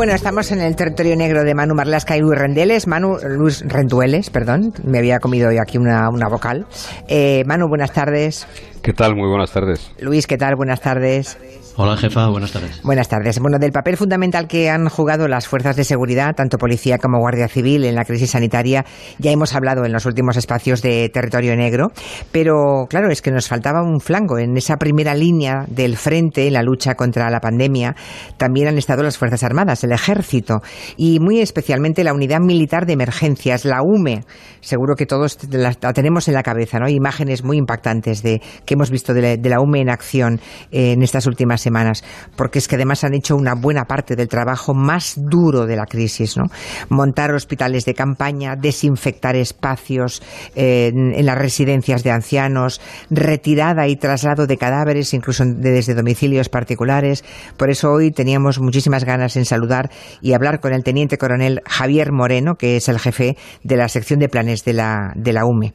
Bueno, 0.00 0.14
estamos 0.14 0.50
en 0.50 0.62
el 0.62 0.76
territorio 0.76 1.14
negro 1.14 1.44
de 1.44 1.54
Manu 1.54 1.74
Marlasca 1.74 2.16
y 2.16 2.20
Luis 2.20 2.38
Rendeles. 2.38 2.86
Manu, 2.86 3.18
Luis 3.22 3.62
Rendueles, 3.66 4.30
perdón, 4.30 4.72
me 4.82 4.96
había 4.96 5.18
comido 5.18 5.50
hoy 5.50 5.58
aquí 5.58 5.76
una, 5.76 6.08
una 6.08 6.26
vocal. 6.26 6.64
Eh, 7.06 7.44
Manu, 7.44 7.68
buenas 7.68 7.92
tardes. 7.92 8.46
¿Qué 8.82 8.94
tal? 8.94 9.14
Muy 9.14 9.28
buenas 9.28 9.52
tardes. 9.52 9.92
Luis, 10.00 10.26
¿qué 10.26 10.38
tal? 10.38 10.56
Buenas 10.56 10.80
tardes. 10.80 11.38
Hola 11.76 11.96
jefa, 11.96 12.28
buenas 12.28 12.52
tardes. 12.52 12.82
Buenas 12.82 13.08
tardes. 13.08 13.38
Bueno, 13.38 13.58
del 13.58 13.72
papel 13.72 13.96
fundamental 13.96 14.48
que 14.48 14.68
han 14.68 14.88
jugado 14.88 15.28
las 15.28 15.46
fuerzas 15.46 15.76
de 15.76 15.84
seguridad, 15.84 16.34
tanto 16.34 16.58
policía 16.58 16.98
como 16.98 17.18
guardia 17.18 17.48
civil, 17.48 17.84
en 17.84 17.94
la 17.94 18.04
crisis 18.04 18.32
sanitaria, 18.32 18.84
ya 19.18 19.30
hemos 19.30 19.54
hablado 19.54 19.84
en 19.84 19.92
los 19.92 20.04
últimos 20.04 20.36
espacios 20.36 20.82
de 20.82 21.08
territorio 21.08 21.56
negro, 21.56 21.88
pero 22.32 22.86
claro, 22.88 23.10
es 23.10 23.22
que 23.22 23.30
nos 23.30 23.48
faltaba 23.48 23.82
un 23.82 24.00
flanco. 24.00 24.38
En 24.38 24.56
esa 24.56 24.76
primera 24.76 25.14
línea 25.14 25.64
del 25.68 25.96
frente, 25.96 26.46
en 26.46 26.54
la 26.54 26.62
lucha 26.62 26.96
contra 26.96 27.30
la 27.30 27.40
pandemia, 27.40 27.94
también 28.36 28.68
han 28.68 28.76
estado 28.76 29.02
las 29.02 29.16
Fuerzas 29.16 29.42
Armadas, 29.42 29.84
el 29.84 29.92
Ejército 29.92 30.60
y 30.96 31.18
muy 31.20 31.40
especialmente 31.40 32.04
la 32.04 32.12
Unidad 32.12 32.40
Militar 32.40 32.84
de 32.84 32.94
Emergencias, 32.94 33.64
la 33.64 33.80
UME. 33.82 34.24
Seguro 34.60 34.96
que 34.96 35.06
todos 35.06 35.38
la, 35.50 35.72
tenemos 35.72 36.28
en 36.28 36.34
la 36.34 36.42
cabeza, 36.42 36.78
¿no? 36.78 36.88
Imágenes 36.88 37.42
muy 37.44 37.56
impactantes 37.56 38.22
de 38.22 38.42
que 38.70 38.74
hemos 38.74 38.92
visto 38.92 39.12
de 39.12 39.36
la, 39.42 39.60
UME 39.60 39.80
en 39.80 39.90
acción 39.90 40.40
eh, 40.70 40.92
en 40.92 41.02
estas 41.02 41.26
últimas 41.26 41.60
semanas, 41.60 42.04
porque 42.36 42.60
es 42.60 42.68
que 42.68 42.76
además 42.76 43.02
han 43.02 43.14
hecho 43.14 43.34
una 43.34 43.56
buena 43.56 43.86
parte 43.86 44.14
del 44.14 44.28
trabajo 44.28 44.74
más 44.74 45.14
duro 45.16 45.66
de 45.66 45.74
la 45.74 45.86
crisis, 45.86 46.36
¿no? 46.36 46.44
Montar 46.88 47.34
hospitales 47.34 47.84
de 47.84 47.94
campaña, 47.94 48.54
desinfectar 48.54 49.34
espacios 49.34 50.22
eh, 50.54 50.92
en, 50.94 51.26
las 51.26 51.36
residencias 51.36 52.04
de 52.04 52.12
ancianos, 52.12 52.80
retirada 53.10 53.88
y 53.88 53.96
traslado 53.96 54.46
de 54.46 54.56
cadáveres, 54.56 55.14
incluso 55.14 55.44
de, 55.44 55.72
desde 55.72 55.94
domicilios 55.94 56.48
particulares. 56.48 57.24
Por 57.56 57.70
eso 57.70 57.90
hoy 57.90 58.12
teníamos 58.12 58.60
muchísimas 58.60 59.02
ganas 59.02 59.36
en 59.36 59.46
saludar 59.46 59.90
y 60.22 60.34
hablar 60.34 60.60
con 60.60 60.72
el 60.72 60.84
teniente 60.84 61.18
coronel 61.18 61.60
Javier 61.66 62.12
Moreno, 62.12 62.54
que 62.54 62.76
es 62.76 62.88
el 62.88 63.00
jefe 63.00 63.36
de 63.64 63.76
la 63.76 63.88
sección 63.88 64.20
de 64.20 64.28
planes 64.28 64.64
de 64.64 64.74
la, 64.74 65.12
de 65.16 65.32
la 65.32 65.44
UME. 65.44 65.72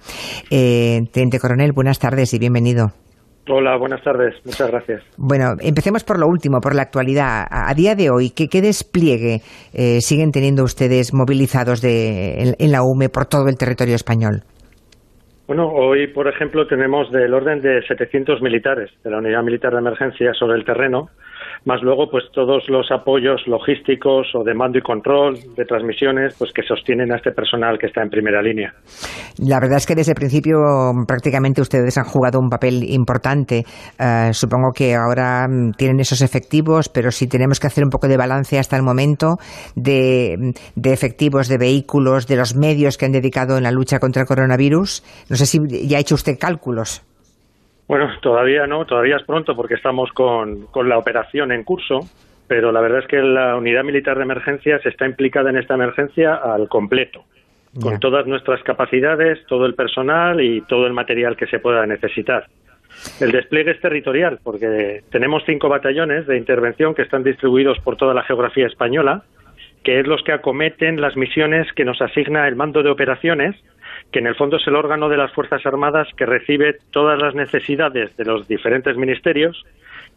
Eh, 0.50 1.02
teniente 1.12 1.42
coronel, 1.42 1.74
buenas 1.74 2.00
tardes 2.00 2.34
y 2.34 2.40
bienvenido. 2.40 2.85
Hola, 3.48 3.78
buenas 3.78 4.02
tardes. 4.02 4.34
Muchas 4.44 4.72
gracias. 4.72 5.04
Bueno, 5.18 5.54
empecemos 5.62 6.04
por 6.04 6.20
lo 6.20 6.28
último, 6.28 6.60
por 6.62 6.74
la 6.74 6.82
actualidad. 6.82 7.46
A, 7.50 7.74
día 7.76 7.94
de 7.94 8.10
hoy, 8.10 8.32
¿qué, 8.32 8.48
qué 8.48 8.62
despliegue 8.62 9.42
eh, 9.74 10.02
siguen 10.02 10.32
teniendo 10.32 10.64
ustedes 10.64 11.14
movilizados 11.14 11.82
de, 11.82 12.42
en, 12.42 12.56
en, 12.58 12.72
la 12.72 12.82
UME 12.82 13.10
por 13.10 13.28
todo 13.28 13.48
el 13.48 13.58
territorio 13.58 13.94
español? 13.94 14.42
Bueno, 15.48 15.68
hoy, 15.68 16.08
por 16.08 16.28
ejemplo, 16.28 16.66
tenemos 16.66 17.12
del 17.12 17.32
orden 17.36 17.62
de 17.62 17.84
700 17.88 18.42
militares 18.42 18.90
de 19.04 19.12
la 19.12 19.20
Unidad 19.20 19.44
Militar 19.44 19.74
de 19.74 19.80
Emergencia 19.80 20.34
sobre 20.34 20.58
el 20.58 20.66
terreno 20.66 21.10
más 21.66 21.82
luego 21.82 22.08
pues 22.10 22.26
todos 22.32 22.64
los 22.70 22.92
apoyos 22.92 23.42
logísticos 23.48 24.28
o 24.36 24.44
de 24.44 24.54
mando 24.54 24.78
y 24.78 24.82
control 24.82 25.38
de 25.56 25.66
transmisiones 25.66 26.36
pues 26.38 26.52
que 26.54 26.62
sostienen 26.62 27.12
a 27.12 27.18
este 27.18 27.32
personal 27.32 27.78
que 27.80 27.88
está 27.88 28.04
en 28.04 28.10
primera 28.10 28.42
línea. 28.42 28.74
La 29.40 29.60
verdad 29.60 29.78
es 29.78 29.86
que 29.86 29.96
desde 29.96 30.12
el 30.12 30.16
principio 30.16 30.58
prácticamente 31.08 31.62
ustedes 31.62 31.98
han 31.98 32.06
jugado 32.06 32.40
un 32.40 32.50
papel 32.50 32.84
importante. 32.84 33.64
Uh, 34.00 34.32
supongo 34.32 34.72
que 34.74 34.94
ahora 34.96 35.48
mm, 35.48 35.72
tienen 35.72 36.00
esos 36.00 36.22
efectivos, 36.22 36.88
pero 36.90 37.12
si 37.12 37.28
tenemos 37.28 37.60
que 37.60 37.68
hacer 37.68 37.84
un 37.84 37.90
poco 37.90 38.08
de 38.08 38.18
balance 38.18 38.60
hasta 38.60 38.78
el 38.78 38.84
momento 38.84 39.38
de, 39.76 40.54
de 40.76 40.94
efectivos, 40.94 41.48
de 41.48 41.58
vehículos, 41.58 42.28
de 42.28 42.36
los 42.38 42.56
medios 42.56 42.98
que 42.98 43.06
han 43.06 43.12
dedicado 43.12 43.58
en 43.58 43.64
la 43.64 43.72
lucha 43.72 44.00
contra 44.00 44.22
el 44.22 44.28
coronavirus, 44.28 45.04
no 45.30 45.36
sé 45.36 45.46
si 45.46 45.60
ya 45.88 45.98
ha 45.98 46.02
hecho 46.02 46.16
usted 46.16 46.38
cálculos. 46.40 47.04
Bueno, 47.88 48.10
todavía 48.22 48.66
no, 48.66 48.86
todavía 48.86 49.18
es 49.18 49.24
pronto 49.24 49.56
porque 49.56 49.76
estamos 49.76 50.12
con, 50.12 50.66
con, 50.68 50.90
la 50.90 50.98
operación 50.98 51.52
en 51.52 51.64
curso, 51.64 52.00
pero 52.48 52.72
la 52.72 52.82
verdad 52.82 53.00
es 53.00 53.08
que 53.08 53.22
la 53.22 53.56
Unidad 53.56 53.84
Militar 53.84 54.18
de 54.18 54.24
Emergencias 54.24 54.86
está 54.86 55.06
implicada 55.06 55.52
en 55.52 55.58
esta 55.58 55.76
emergencia 55.76 56.36
al 56.36 56.68
completo, 56.68 57.26
con 57.80 58.00
todas 58.00 58.26
nuestras 58.26 58.64
capacidades, 58.64 59.46
todo 59.48 59.66
el 59.66 59.76
personal 59.76 60.42
y 60.42 60.62
todo 60.62 60.88
el 60.88 60.94
material 60.94 61.36
que 61.36 61.46
se 61.48 61.60
pueda 61.60 61.86
necesitar. 61.86 62.48
El 63.20 63.32
despliegue 63.32 63.72
es 63.72 63.82
territorial, 63.82 64.40
porque 64.44 65.04
tenemos 65.12 65.44
cinco 65.46 65.70
batallones 65.70 66.26
de 66.28 66.38
intervención 66.38 66.96
que 66.96 67.02
están 67.02 67.24
distribuidos 67.24 67.78
por 67.80 67.98
toda 67.98 68.14
la 68.14 68.24
geografía 68.24 68.68
española, 68.68 69.24
que 69.84 70.00
es 70.00 70.08
los 70.08 70.24
que 70.24 70.32
acometen 70.32 71.00
las 71.00 71.16
misiones 71.16 71.72
que 71.74 71.86
nos 71.86 72.02
asigna 72.02 72.48
el 72.48 72.56
mando 72.56 72.82
de 72.82 72.90
operaciones, 72.90 73.56
que 74.12 74.20
en 74.20 74.28
el 74.28 74.36
fondo 74.36 74.58
es 74.58 74.68
el 74.68 74.76
órgano 74.76 75.10
de 75.10 75.18
las 75.18 75.34
Fuerzas 75.34 75.66
Armadas 75.66 76.08
que 76.18 76.26
recibe 76.26 76.78
todas 76.92 77.22
las 77.22 77.36
necesidades 77.36 78.16
de 78.18 78.26
los 78.26 78.48
diferentes 78.48 78.96
ministerios 78.98 79.64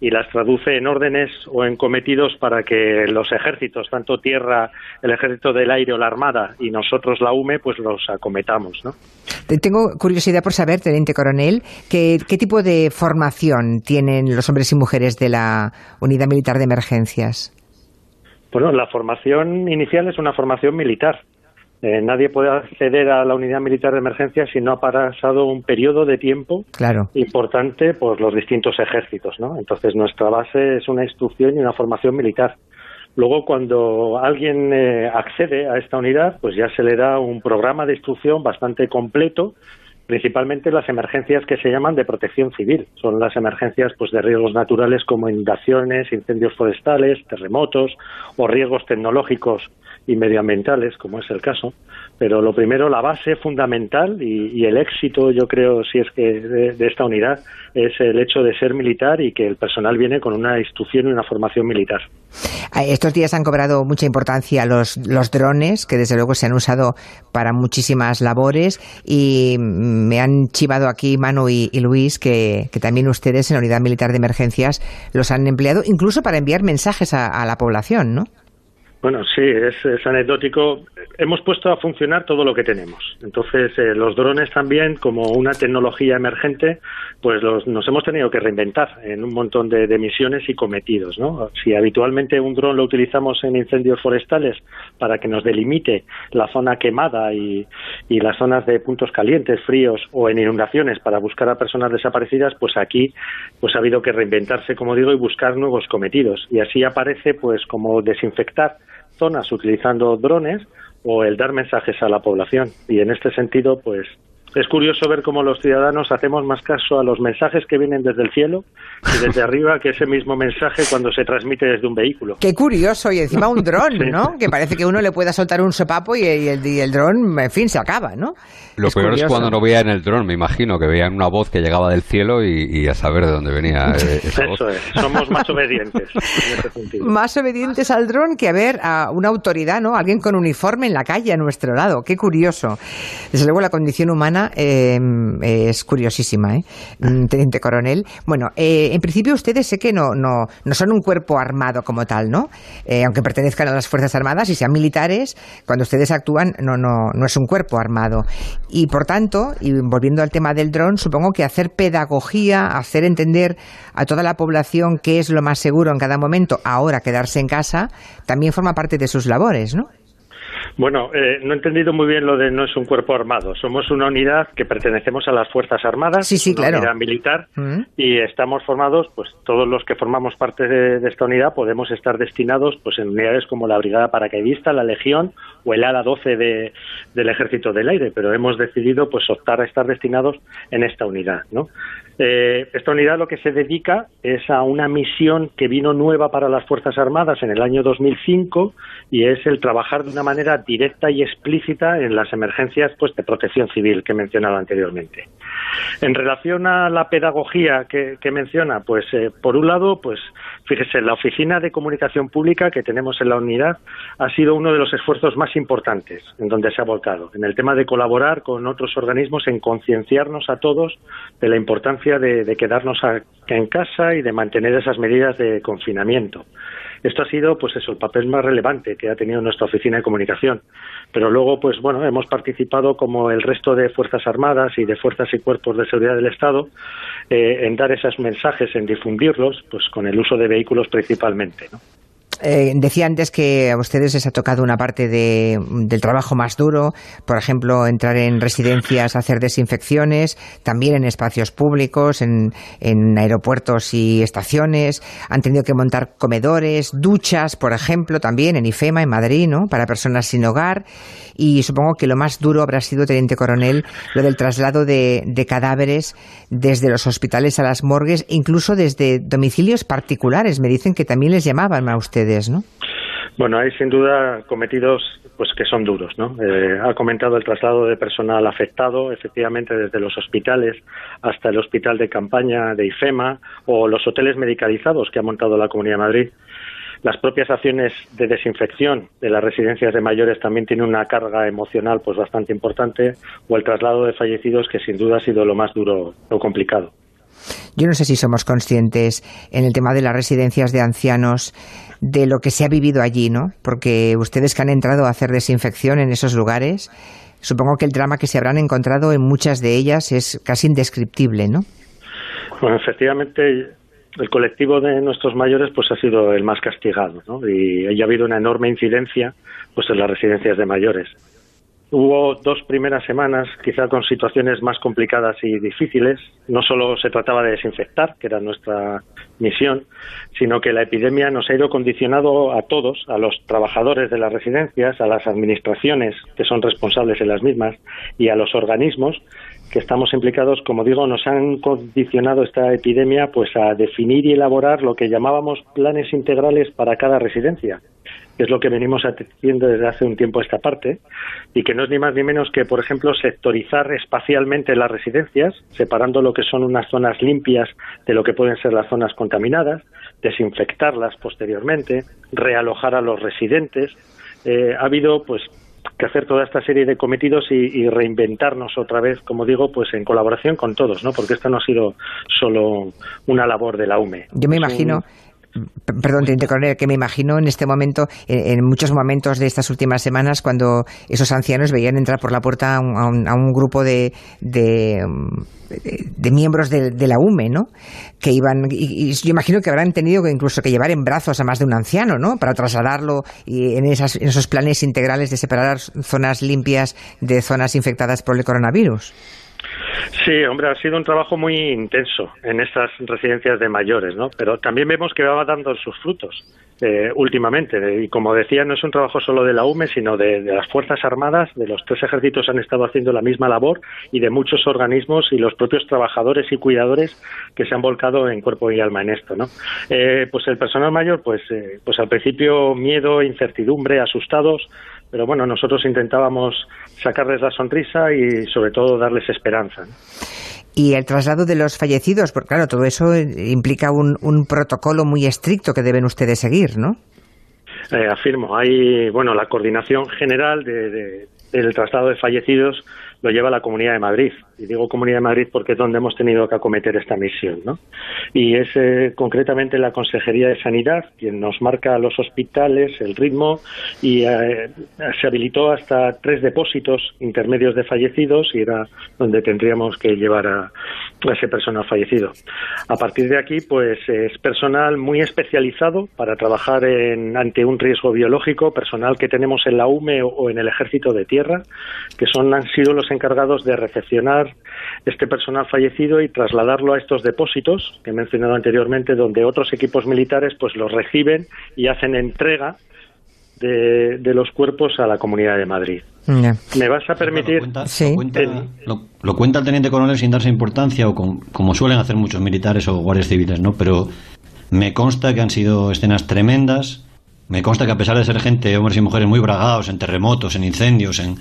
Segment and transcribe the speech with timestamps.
[0.01, 4.71] y las traduce en órdenes o en cometidos para que los ejércitos, tanto tierra,
[5.03, 8.93] el ejército del aire o la armada y nosotros la UME, pues los acometamos, ¿no?
[9.61, 14.77] Tengo curiosidad por saber, teniente coronel, ¿qué, qué tipo de formación tienen los hombres y
[14.77, 17.53] mujeres de la Unidad Militar de Emergencias?
[18.53, 21.21] Bueno, la formación inicial es una formación militar.
[21.81, 25.63] Eh, nadie puede acceder a la unidad militar de emergencia si no ha pasado un
[25.63, 27.09] periodo de tiempo claro.
[27.15, 29.57] importante por los distintos ejércitos, ¿no?
[29.57, 32.57] Entonces nuestra base es una instrucción y una formación militar.
[33.15, 37.87] Luego, cuando alguien eh, accede a esta unidad, pues ya se le da un programa
[37.87, 39.55] de instrucción bastante completo,
[40.07, 42.87] principalmente las emergencias que se llaman de protección civil.
[42.95, 47.97] Son las emergencias pues, de riesgos naturales como inundaciones, incendios forestales, terremotos
[48.37, 49.69] o riesgos tecnológicos
[50.09, 51.75] y medioambientales, como es el caso.
[52.19, 56.73] Pero lo primero, la base fundamental y, el éxito, yo creo, si es que de,
[56.73, 57.39] de, esta unidad,
[57.75, 61.13] es el hecho de ser militar y que el personal viene con una instrucción y
[61.13, 62.01] una formación militar.
[62.75, 66.95] Estos días han cobrado mucha importancia los, los drones, que desde luego se han usado
[67.31, 73.51] para muchísimas labores y me han chivado aquí Manu y, Luis que, que, también ustedes
[73.51, 74.81] en la Unidad Militar de Emergencias
[75.13, 78.25] los han empleado incluso para enviar mensajes a la población, ¿no?
[79.01, 80.81] Bueno, sí, es, anecdótico.
[81.19, 82.99] Hemos puesto a funcionar todo lo que tenemos.
[83.23, 86.81] Entonces, eh, los drones también, como una tecnología emergente,
[87.23, 91.17] pues los, nos hemos tenido que reinventar en un montón de, de, misiones y cometidos,
[91.17, 91.51] ¿no?
[91.63, 94.57] Si habitualmente un dron lo utilizamos en incendios forestales
[94.99, 97.69] para que nos delimite la zona quemada y,
[98.09, 102.55] y las zonas de puntos calientes, fríos o en inundaciones para buscar a personas desaparecidas,
[102.59, 103.15] pues aquí
[103.61, 106.49] pues ha habido que reinventarse, como digo, y buscar nuevos cometidos.
[106.51, 108.77] Y así aparece, pues, como desinfectar
[109.19, 110.63] zonas utilizando drones
[111.05, 112.71] o el dar mensajes a la población.
[112.89, 114.07] Y en este sentido, pues
[114.55, 118.23] es curioso ver cómo los ciudadanos hacemos más caso a los mensajes que vienen desde
[118.23, 118.65] el cielo
[119.15, 122.37] y desde arriba que ese mismo mensaje cuando se transmite desde un vehículo.
[122.41, 124.11] Qué curioso, y encima un dron, sí.
[124.11, 124.37] ¿no?
[124.39, 127.51] Que parece que uno le pueda soltar un sopapo y el, y el dron, en
[127.51, 128.35] fin, se acaba, ¿no?
[128.77, 129.27] Lo es peor curioso.
[129.27, 132.03] es cuando no veían el dron, me imagino, que veían una voz que llegaba del
[132.03, 134.75] cielo y, y a saber de dónde venía eh, esa Eso voz.
[134.75, 137.05] es, somos más obedientes en ese sentido.
[137.05, 139.95] Más obedientes al dron que a ver a una autoridad, ¿no?
[139.97, 142.03] Alguien con uniforme en la calle a nuestro lado.
[142.03, 142.79] Qué curioso.
[143.33, 146.65] Desde luego la condición humana em, es curiosísima, ¿eh?
[147.01, 148.05] Mm, Teniente Coronel.
[148.27, 152.07] Bueno, eh, en principio ustedes sé que no, no, no son un cuerpo armado como
[152.07, 152.49] tal, ¿no?
[152.85, 155.37] Eh, aunque pertenezcan a las Fuerzas Armadas y sean militares,
[155.67, 158.25] cuando ustedes actúan no, no, no es un cuerpo armado.
[158.69, 163.57] Y por tanto, y volviendo al tema del dron, supongo que hacer pedagogía, hacer entender
[163.95, 167.47] a toda la población qué es lo más seguro en cada momento, ahora quedarse en
[167.47, 167.89] casa,
[168.27, 169.89] también forma parte de sus labores, ¿no?
[170.79, 173.53] Bueno, eh, no he entendido muy bien lo de no es un cuerpo armado.
[173.57, 177.81] Somos una unidad que pertenecemos a las Fuerzas Armadas, sí, sí, una unidad militar, mm.
[177.97, 182.79] y estamos formados, pues todos los que formamos parte de, esta unidad podemos estar destinados
[182.85, 185.33] pues en unidades como la Brigada Paracaidista, la Legión
[185.65, 186.73] o el ALA 12 de,
[187.19, 190.37] del Ejército del Aire, pero hemos decidido pues optar a estar destinados
[190.71, 191.43] en esta unidad.
[192.21, 196.49] Eh, esta unidad lo que se dedica es a una misión que vino nueva para
[196.49, 198.75] las Fuerzas Armadas en el año 2005
[199.11, 203.23] y es el trabajar de una manera directa y explícita en las emergencias pues, de
[203.23, 205.29] protección civil que he mencionado anteriormente.
[206.01, 210.21] En relación a la pedagogía que, menciona, pues eh, por un lado, pues
[210.65, 213.79] fíjese, la oficina de comunicación pública que tenemos en la unidad
[214.19, 217.55] ha sido uno de los esfuerzos más importantes en donde se ha volcado, en el
[217.55, 220.99] tema de colaborar con otros organismos en concienciarnos a todos
[221.41, 222.99] de la importancia de, quedarnos
[223.47, 226.45] en casa y de mantener esas medidas de confinamiento.
[227.03, 230.03] Esto ha sido, pues eso, el papel más relevante que ha tenido nuestra oficina de
[230.03, 230.63] comunicación.
[231.13, 235.29] Pero luego, pues bueno, hemos participado como el resto de Fuerzas Armadas y de Fuerzas
[235.33, 236.69] y Cuerpos de Seguridad del Estado
[237.31, 241.79] eh, en dar esos mensajes, en difundirlos, pues con el uso de vehículos principalmente, ¿no?
[242.41, 246.57] Eh, decía antes que a ustedes les ha tocado una parte de, del trabajo más
[246.57, 246.93] duro,
[247.25, 254.23] por ejemplo, entrar en residencias, hacer desinfecciones, también en espacios públicos, en, en aeropuertos y
[254.23, 255.03] estaciones.
[255.29, 259.67] Han tenido que montar comedores, duchas, por ejemplo, también en IFEMA, en Madrid, ¿no?
[259.69, 260.85] Para personas sin hogar.
[261.35, 265.47] Y supongo que lo más duro habrá sido, Teniente Coronel, lo del traslado de, de
[265.47, 266.15] cadáveres
[266.51, 270.61] desde los hospitales a las morgues, incluso desde domicilios particulares.
[270.61, 272.28] Me dicen que también les llamaban a ustedes.
[273.39, 275.01] Bueno, hay sin duda cometidos
[275.37, 276.35] pues que son duros, ¿no?
[276.43, 280.77] Eh, ha comentado el traslado de personal afectado, efectivamente desde los hospitales
[281.23, 285.69] hasta el hospital de campaña de IFEMA o los hoteles medicalizados que ha montado la
[285.69, 286.29] Comunidad de Madrid.
[287.05, 292.01] Las propias acciones de desinfección de las residencias de mayores también tienen una carga emocional
[292.05, 293.15] pues bastante importante
[293.49, 296.91] o el traslado de fallecidos que sin duda ha sido lo más duro, lo complicado.
[297.77, 301.53] Yo no sé si somos conscientes en el tema de las residencias de ancianos
[302.01, 303.49] de lo que se ha vivido allí, ¿no?
[303.63, 306.91] Porque ustedes que han entrado a hacer desinfección en esos lugares,
[307.41, 311.49] supongo que el drama que se habrán encontrado en muchas de ellas es casi indescriptible,
[311.49, 311.61] ¿no?
[312.61, 313.43] Bueno, efectivamente,
[314.19, 317.41] el colectivo de nuestros mayores pues ha sido el más castigado, ¿no?
[317.49, 319.33] Y ha habido una enorme incidencia
[319.75, 321.09] pues en las residencias de mayores.
[321.91, 326.21] Hubo dos primeras semanas, quizá con situaciones más complicadas y difíciles.
[326.47, 329.03] No solo se trataba de desinfectar, que era nuestra
[329.39, 329.85] misión,
[330.39, 334.31] sino que la epidemia nos ha ido condicionado a todos, a los trabajadores de las
[334.31, 337.75] residencias, a las administraciones que son responsables en las mismas
[338.19, 339.17] y a los organismos
[339.73, 344.83] que estamos implicados, como digo, nos han condicionado esta epidemia pues a definir y elaborar
[344.83, 347.81] lo que llamábamos planes integrales para cada residencia
[348.39, 351.01] que es lo que venimos haciendo desde hace un tiempo esta parte,
[351.55, 355.55] y que no es ni más ni menos que, por ejemplo, sectorizar espacialmente las residencias,
[355.71, 357.69] separando lo que son unas zonas limpias
[358.07, 359.83] de lo que pueden ser las zonas contaminadas,
[360.23, 363.93] desinfectarlas posteriormente, realojar a los residentes.
[364.45, 365.43] Eh, ha habido, pues,
[365.99, 370.05] que hacer toda esta serie de cometidos y, reinventarnos otra vez, como digo, pues en
[370.05, 371.11] colaboración con todos, ¿no?
[371.13, 371.95] Porque esto no ha sido
[372.39, 372.93] solo
[373.27, 374.27] una labor de la UME.
[374.33, 375.03] Yo me imagino
[375.85, 380.03] perdón, Teniente Coronel, que me imagino en este momento, en, muchos momentos de estas últimas
[380.03, 385.01] semanas, cuando esos ancianos veían entrar por la puerta a un, grupo de, de,
[386.31, 387.69] miembros de, la UME, ¿no?
[388.19, 391.45] Que iban, y, yo imagino que habrán tenido que incluso que llevar en brazos a
[391.45, 392.37] más de un anciano, ¿no?
[392.37, 397.75] Para trasladarlo y en, esas, en esos planes integrales de separar zonas limpias de zonas
[397.75, 399.15] infectadas por el coronavirus.
[400.25, 404.31] Sí, hombre, ha sido un trabajo muy intenso en estas residencias de mayores, ¿no?
[404.37, 406.45] Pero también vemos que va dando sus frutos
[406.81, 408.03] eh, últimamente.
[408.03, 411.01] Y como decía, no es un trabajo solo de la UME, sino de, las Fuerzas
[411.05, 413.81] Armadas, de los tres ejércitos han estado haciendo la misma labor
[414.13, 417.21] y de muchos organismos y los propios trabajadores y cuidadores
[417.55, 419.47] que se han volcado en cuerpo y alma en esto, ¿no?
[419.91, 424.69] Eh, pues el personal mayor, pues, eh, pues al principio miedo, incertidumbre, asustados,
[425.11, 426.69] pero bueno, nosotros intentábamos
[427.03, 429.87] sacarles la sonrisa y sobre todo darles esperanza.
[430.79, 435.27] Y el traslado de los fallecidos, porque claro, todo eso implica un, un protocolo muy
[435.27, 436.93] estricto que deben ustedes seguir, ¿no?
[437.91, 442.85] Eh, afirmo, hay, bueno, la coordinación general de, del traslado de fallecidos
[443.23, 444.33] lo lleva la Comunidad de Madrid.
[444.59, 447.61] Y digo Comunidad de Madrid porque es donde hemos tenido que acometer esta misión.
[447.65, 447.79] ¿no?
[448.35, 453.61] Y es eh, concretamente la Consejería de Sanidad quien nos marca los hospitales, el ritmo,
[454.03, 454.71] y eh,
[455.21, 458.87] se habilitó hasta tres depósitos intermedios de fallecidos y era
[459.19, 460.73] donde tendríamos que llevar a,
[461.33, 462.33] ese personal fallecido.
[462.89, 468.13] A partir de aquí, pues es personal muy especializado para trabajar en, ante un riesgo
[468.13, 471.63] biológico, personal que tenemos en la UME o en el Ejército de Tierra,
[472.17, 474.48] que son han sido los encargados de recepcionar
[475.05, 480.07] este personal fallecido y trasladarlo a estos depósitos que he mencionado anteriormente, donde otros equipos
[480.07, 482.77] militares pues los reciben y hacen entrega
[483.61, 486.03] de, los cuerpos a la Comunidad de Madrid.
[486.27, 487.63] ¿Me vas a permitir?
[489.23, 492.99] Lo cuenta, el teniente coronel sin darse importancia, o como suelen hacer muchos militares o
[492.99, 493.73] guardias civiles, ¿no?
[493.75, 494.09] Pero
[494.71, 497.05] me consta que han sido escenas tremendas.
[497.49, 500.55] Me consta que a pesar de ser gente, hombres y mujeres muy bragados en terremotos,
[500.55, 501.37] en incendios, en